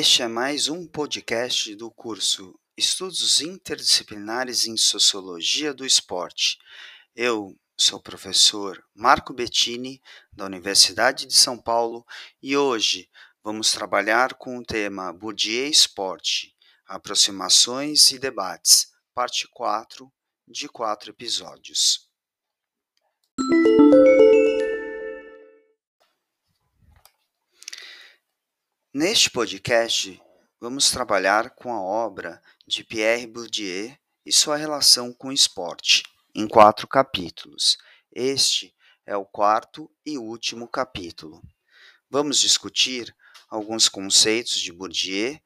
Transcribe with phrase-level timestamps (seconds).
[0.00, 6.56] Este é mais um podcast do curso Estudos Interdisciplinares em Sociologia do Esporte.
[7.16, 10.00] Eu sou o professor Marco Bettini,
[10.32, 12.06] da Universidade de São Paulo,
[12.40, 13.10] e hoje
[13.42, 16.54] vamos trabalhar com o tema Bourdieu Esporte,
[16.86, 20.08] aproximações e debates, parte 4
[20.46, 22.08] de quatro episódios.
[29.00, 30.20] Neste podcast,
[30.60, 36.02] vamos trabalhar com a obra de Pierre Bourdieu e sua relação com o esporte,
[36.34, 37.78] em quatro capítulos.
[38.12, 38.74] Este
[39.06, 41.40] é o quarto e último capítulo.
[42.10, 43.14] Vamos discutir
[43.48, 45.38] alguns conceitos de Bourdieu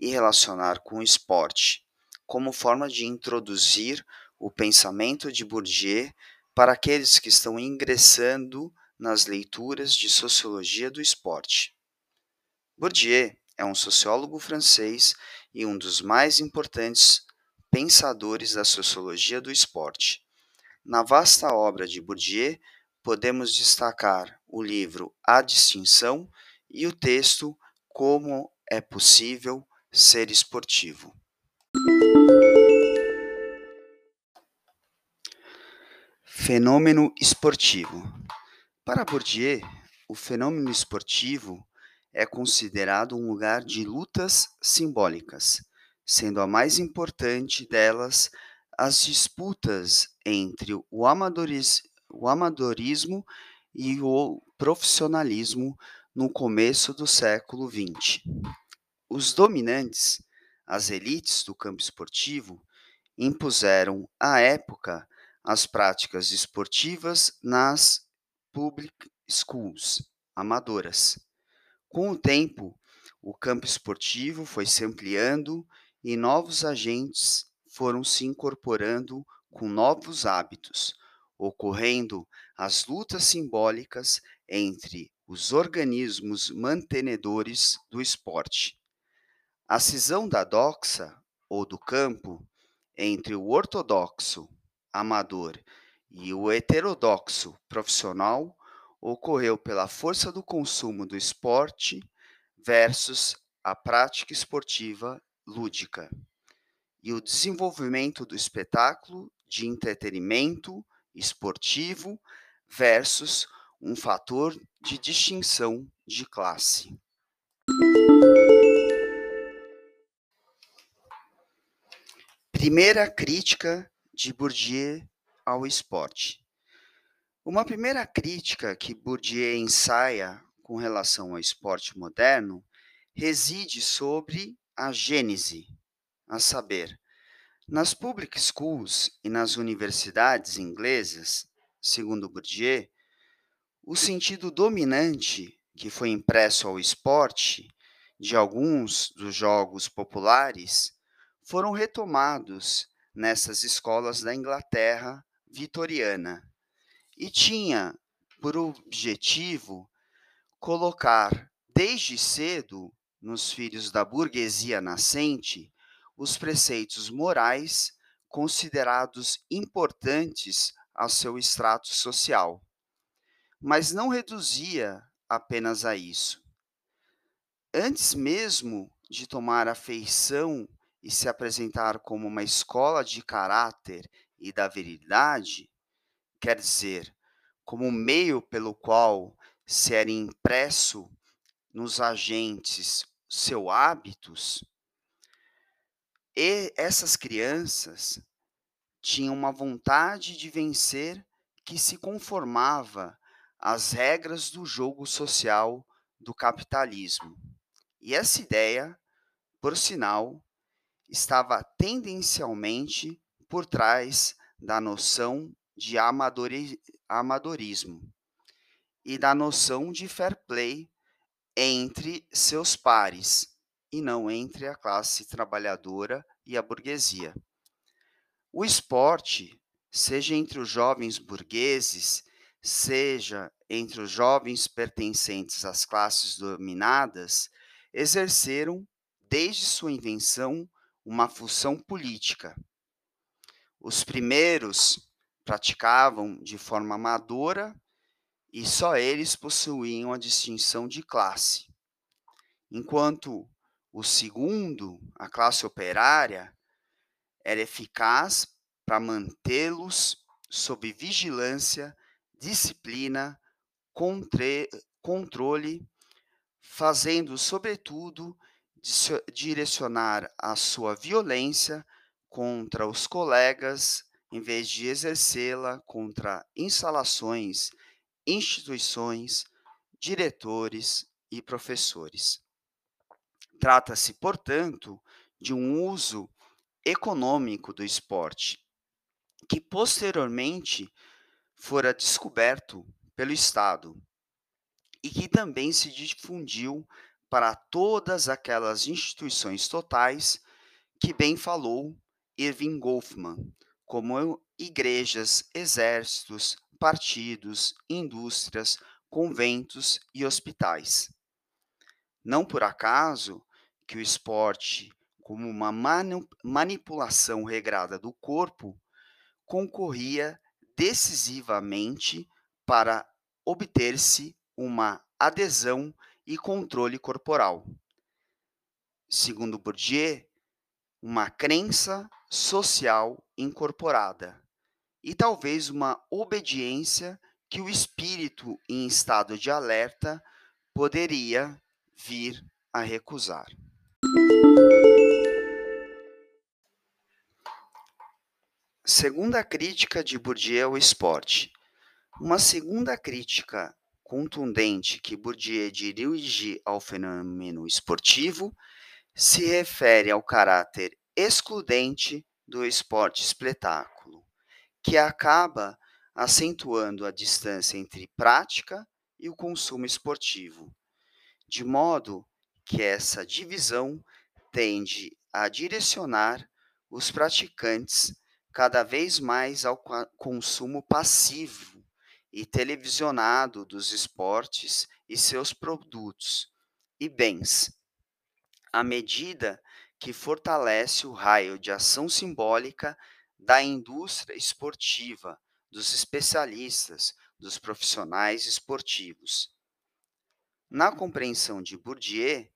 [0.00, 1.84] e relacionar com o esporte,
[2.28, 4.06] como forma de introduzir
[4.38, 6.12] o pensamento de Bourdieu
[6.54, 11.74] para aqueles que estão ingressando nas leituras de sociologia do esporte.
[12.80, 15.14] Bourdieu é um sociólogo francês
[15.52, 17.26] e um dos mais importantes
[17.70, 20.22] pensadores da sociologia do esporte.
[20.82, 22.58] Na vasta obra de Bourdieu,
[23.02, 26.26] podemos destacar o livro A Distinção
[26.70, 27.54] e o texto
[27.86, 31.14] Como é Possível Ser Esportivo.
[36.24, 38.02] Fenômeno esportivo.
[38.86, 39.60] Para Bourdieu,
[40.08, 41.62] o fenômeno esportivo
[42.12, 45.62] é considerado um lugar de lutas simbólicas,
[46.04, 48.30] sendo a mais importante delas
[48.76, 51.06] as disputas entre o, o
[52.28, 53.24] amadorismo
[53.74, 55.76] e o profissionalismo
[56.14, 58.22] no começo do século XX.
[59.08, 60.22] Os dominantes,
[60.66, 62.60] as elites do campo esportivo,
[63.16, 65.06] impuseram à época
[65.44, 68.06] as práticas esportivas nas
[68.52, 70.02] public schools
[70.34, 71.18] amadoras
[71.90, 72.78] com o tempo,
[73.20, 75.66] o campo esportivo foi se ampliando
[76.04, 80.94] e novos agentes foram se incorporando com novos hábitos,
[81.36, 88.78] ocorrendo as lutas simbólicas entre os organismos mantenedores do esporte.
[89.66, 91.12] A cisão da doxa,
[91.48, 92.46] ou do campo,
[92.96, 94.48] entre o ortodoxo,
[94.92, 95.60] amador,
[96.08, 98.56] e o heterodoxo, profissional,
[99.00, 102.02] ocorreu pela força do consumo do esporte
[102.64, 106.10] versus a prática esportiva lúdica
[107.02, 110.84] e o desenvolvimento do espetáculo de entretenimento
[111.14, 112.20] esportivo
[112.68, 113.48] versus
[113.80, 116.96] um fator de distinção de classe.
[122.52, 125.02] Primeira crítica de Bourdieu
[125.46, 126.39] ao esporte.
[127.42, 132.62] Uma primeira crítica que Bourdieu ensaia com relação ao esporte moderno
[133.14, 135.66] reside sobre a gênese,
[136.28, 137.00] a saber,
[137.66, 141.48] nas public schools e nas universidades inglesas,
[141.80, 142.86] segundo Bourdieu,
[143.84, 147.66] o sentido dominante que foi impresso ao esporte
[148.18, 150.92] de alguns dos jogos populares
[151.42, 156.49] foram retomados nessas escolas da Inglaterra vitoriana
[157.20, 157.94] e tinha
[158.40, 159.86] por objetivo
[160.58, 165.70] colocar desde cedo nos filhos da burguesia nascente
[166.16, 167.92] os preceitos morais
[168.26, 172.64] considerados importantes ao seu extrato social,
[173.60, 176.42] mas não reduzia apenas a isso.
[177.74, 180.66] Antes mesmo de tomar a feição
[181.02, 185.69] e se apresentar como uma escola de caráter e da virilidade,
[186.40, 187.14] quer dizer,
[187.64, 189.36] como meio pelo qual
[189.66, 191.10] se era impresso
[191.72, 194.64] nos agentes seus hábitos,
[196.36, 198.20] e essas crianças
[199.02, 201.24] tinham uma vontade de vencer
[201.64, 203.18] que se conformava
[203.58, 205.86] às regras do jogo social
[206.18, 207.36] do capitalismo.
[208.00, 208.98] E essa ideia,
[209.60, 210.42] por sinal,
[211.08, 215.96] estava tendencialmente por trás da noção de
[217.08, 218.12] amadorismo
[219.02, 220.90] e da noção de fair play
[221.56, 223.48] entre seus pares
[223.90, 227.34] e não entre a classe trabalhadora e a burguesia.
[228.52, 229.58] O esporte,
[229.90, 232.22] seja entre os jovens burgueses,
[232.62, 237.48] seja entre os jovens pertencentes às classes dominadas,
[237.90, 238.86] exerceram,
[239.30, 240.68] desde sua invenção,
[241.06, 242.54] uma função política.
[243.80, 245.09] Os primeiros
[245.50, 247.74] praticavam de forma amadora
[248.52, 251.66] e só eles possuíam a distinção de classe.
[252.70, 253.50] enquanto
[253.92, 256.56] o segundo, a classe operária,
[257.44, 258.46] era eficaz
[258.86, 261.96] para mantê-los sob vigilância,
[262.38, 263.36] disciplina,
[265.02, 265.84] controle,
[266.60, 268.38] fazendo, sobretudo,
[269.32, 271.84] direcionar a sua violência
[272.28, 277.70] contra os colegas, em vez de exercê-la contra instalações,
[278.26, 279.44] instituições,
[279.98, 282.40] diretores e professores.
[283.58, 285.00] Trata-se, portanto,
[285.40, 286.30] de um uso
[286.84, 288.64] econômico do esporte,
[289.48, 290.90] que posteriormente
[291.54, 294.00] fora descoberto pelo Estado
[295.02, 296.86] e que também se difundiu
[297.28, 300.40] para todas aquelas instituições totais
[300.98, 301.96] que bem falou
[302.36, 303.52] Irving Goffman,
[303.90, 308.78] como igrejas, exércitos, partidos, indústrias,
[309.08, 311.12] conventos e hospitais.
[312.24, 313.44] Não por acaso
[313.88, 315.72] que o esporte, como uma
[316.44, 318.80] manipulação regrada do corpo,
[319.44, 320.40] concorria
[320.76, 322.28] decisivamente
[322.64, 323.04] para
[323.44, 325.92] obter-se uma adesão
[326.24, 327.66] e controle corporal.
[329.08, 330.24] Segundo Bourdieu,
[331.02, 334.40] uma crença social incorporada
[335.02, 340.22] e talvez uma obediência que o espírito em estado de alerta
[340.72, 341.60] poderia
[341.96, 343.46] vir a recusar.
[348.84, 351.52] Segunda crítica de Bourdieu ao esporte.
[352.20, 353.74] Uma segunda crítica
[354.04, 358.56] contundente que Bourdieu dirige ao fenômeno esportivo
[359.14, 364.24] se refere ao caráter excludente do esporte espetáculo,
[364.82, 365.78] que acaba
[366.14, 368.86] acentuando a distância entre prática
[369.18, 370.74] e o consumo esportivo,
[371.46, 372.26] de modo
[372.64, 374.02] que essa divisão
[374.50, 376.48] tende a direcionar
[376.90, 378.14] os praticantes
[378.52, 379.76] cada vez mais ao
[380.16, 381.84] consumo passivo
[382.32, 386.48] e televisionado dos esportes e seus produtos
[386.98, 387.72] e bens,
[388.72, 389.60] à medida
[390.00, 392.96] que fortalece o raio de ação simbólica
[393.38, 395.38] da indústria esportiva,
[395.70, 399.50] dos especialistas, dos profissionais esportivos.
[400.70, 402.48] Na compreensão de Bourdieu,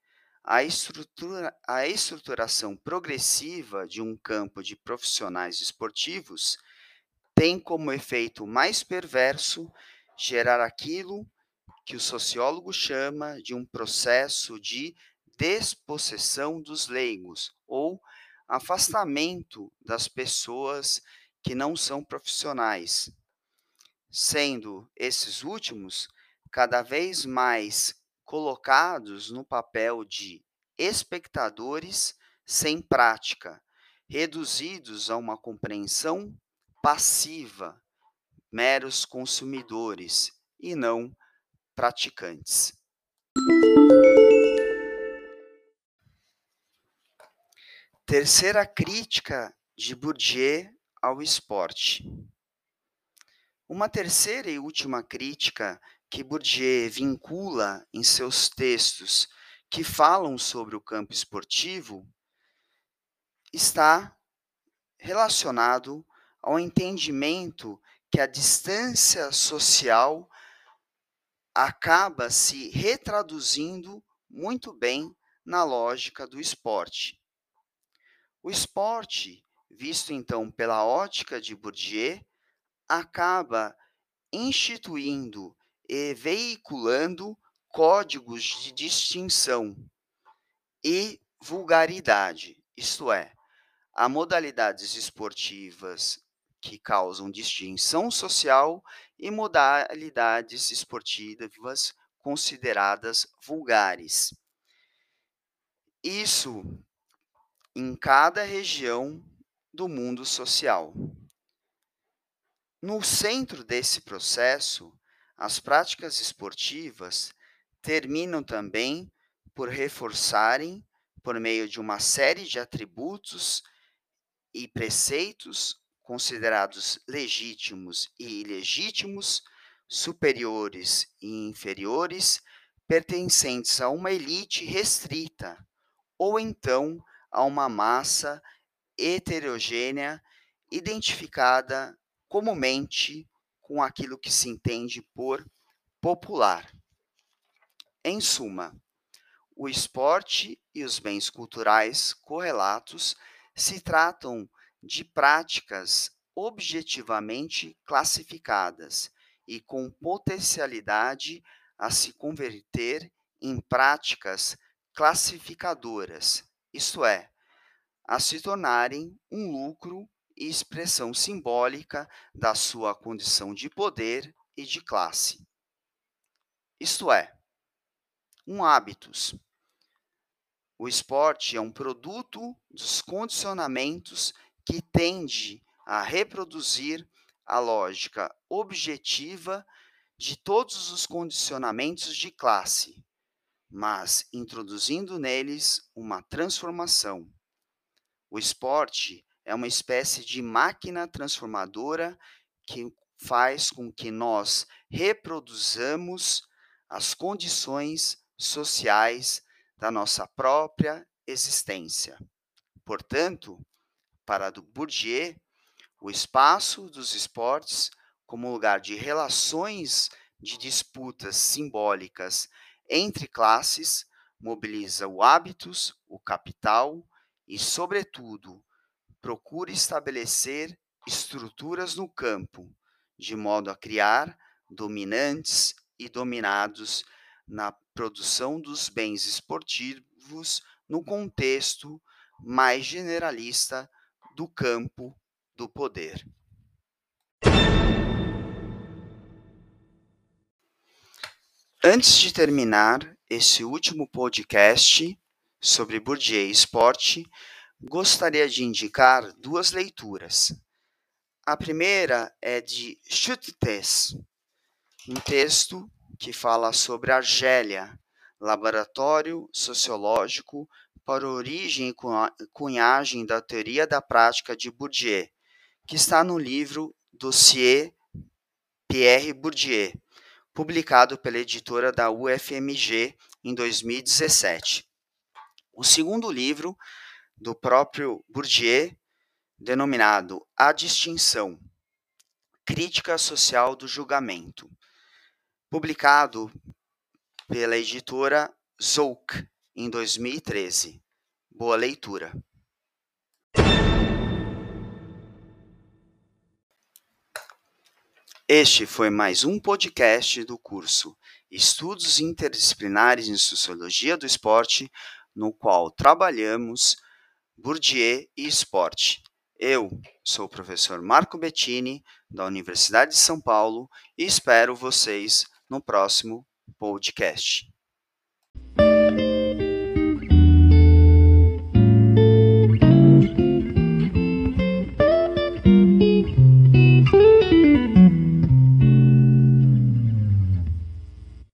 [0.42, 6.56] a, estrutura, a estruturação progressiva de um campo de profissionais esportivos
[7.34, 9.70] tem como efeito mais perverso
[10.18, 11.26] gerar aquilo
[11.84, 14.94] que o sociólogo chama de um processo de
[15.38, 18.00] despossessão dos leigos ou
[18.48, 21.00] afastamento das pessoas
[21.42, 23.10] que não são profissionais,
[24.10, 26.08] sendo esses últimos
[26.50, 27.94] cada vez mais
[28.24, 30.44] colocados no papel de
[30.78, 32.16] espectadores
[32.46, 33.62] sem prática,
[34.08, 36.34] reduzidos a uma compreensão
[36.82, 37.80] passiva,
[38.52, 41.14] meros consumidores e não
[41.74, 42.72] praticantes.
[48.06, 50.68] Terceira crítica de Bourdieu
[51.00, 52.04] ao esporte.
[53.66, 55.80] Uma terceira e última crítica
[56.10, 59.26] que Bourdieu vincula em seus textos
[59.70, 62.06] que falam sobre o campo esportivo
[63.54, 64.14] está
[64.98, 66.06] relacionado
[66.42, 67.80] ao entendimento
[68.10, 70.28] que a distância social
[71.54, 77.23] acaba se retraduzindo muito bem na lógica do esporte.
[78.44, 82.20] O esporte, visto então pela ótica de Bourdieu,
[82.86, 83.74] acaba
[84.30, 85.56] instituindo
[85.88, 89.74] e veiculando códigos de distinção
[90.84, 93.32] e vulgaridade, isto é,
[93.94, 96.22] há modalidades esportivas
[96.60, 98.84] que causam distinção social
[99.18, 104.34] e modalidades esportivas consideradas vulgares.
[106.02, 106.83] Isso
[107.74, 109.22] em cada região
[109.72, 110.94] do mundo social.
[112.80, 114.92] No centro desse processo
[115.36, 117.32] as práticas esportivas
[117.82, 119.10] terminam também
[119.54, 120.84] por reforçarem,
[121.22, 123.62] por meio de uma série de atributos
[124.52, 129.42] e preceitos considerados legítimos e ilegítimos,
[129.88, 132.40] superiores e inferiores,
[132.86, 135.58] pertencentes a uma elite restrita,
[136.18, 137.02] ou então
[137.34, 138.40] a uma massa
[138.96, 140.22] heterogênea
[140.70, 141.98] identificada
[142.28, 143.28] comumente
[143.60, 145.44] com aquilo que se entende por
[146.00, 146.72] popular.
[148.04, 148.74] Em suma,
[149.56, 153.16] O esporte e os bens culturais correlatos
[153.54, 154.48] se tratam
[154.82, 159.10] de práticas objetivamente classificadas
[159.46, 161.42] e com potencialidade
[161.78, 164.56] a se converter em práticas
[164.92, 167.30] classificadoras, isto é,
[168.04, 174.80] a se tornarem um lucro e expressão simbólica da sua condição de poder e de
[174.80, 175.46] classe.
[176.80, 177.32] Isto é,
[178.44, 179.36] um hábitos.
[180.76, 184.34] O esporte é um produto dos condicionamentos
[184.66, 187.08] que tende a reproduzir
[187.46, 189.64] a lógica objetiva
[190.18, 193.04] de todos os condicionamentos de classe,
[193.74, 197.28] mas introduzindo neles uma transformação.
[198.30, 202.16] O esporte é uma espécie de máquina transformadora
[202.68, 206.46] que faz com que nós reproduzamos
[206.88, 209.42] as condições sociais
[209.76, 212.16] da nossa própria existência.
[212.84, 213.58] Portanto,
[214.24, 215.34] para Bourdieu,
[216.00, 217.90] o espaço dos esportes
[218.24, 222.48] como lugar de relações de disputas simbólicas
[222.88, 224.06] entre classes
[224.40, 227.06] mobiliza o hábitos, o capital
[227.48, 228.62] e, sobretudo,
[229.20, 232.70] procura estabelecer estruturas no campo,
[233.18, 234.36] de modo a criar
[234.70, 237.04] dominantes e dominados
[237.46, 242.00] na produção dos bens esportivos no contexto
[242.40, 243.90] mais generalista
[244.34, 245.18] do campo
[245.56, 246.26] do poder.
[251.86, 255.20] Antes de terminar esse último podcast
[255.60, 257.30] sobre Bourdieu e esporte,
[257.78, 260.58] gostaria de indicar duas leituras.
[261.44, 264.16] A primeira é de Schüttes,
[265.06, 265.86] um texto
[266.18, 268.00] que fala sobre Argélia,
[268.40, 270.66] laboratório sociológico
[271.04, 275.28] para origem e cunhagem da teoria da prática de Bourdieu,
[275.86, 277.92] que está no livro Dossier
[278.88, 279.92] Pierre Bourdieu,
[280.54, 284.88] publicado pela editora da UFMG em 2017.
[285.72, 286.78] O segundo livro
[287.36, 288.96] do próprio Bourdieu,
[289.58, 291.58] denominado A Distinção
[292.64, 294.70] Crítica Social do Julgamento,
[295.68, 296.50] publicado
[297.48, 301.02] pela editora Zouk em 2013.
[301.50, 302.32] Boa leitura.
[308.56, 311.18] Este foi mais um podcast do curso
[311.50, 314.88] Estudos Interdisciplinares em Sociologia do Esporte,
[315.34, 316.94] no qual trabalhamos
[317.58, 319.24] Bourdieu e esporte.
[319.58, 319.90] Eu
[320.22, 326.46] sou o professor Marco Bettini, da Universidade de São Paulo, e espero vocês no próximo
[326.78, 327.73] podcast.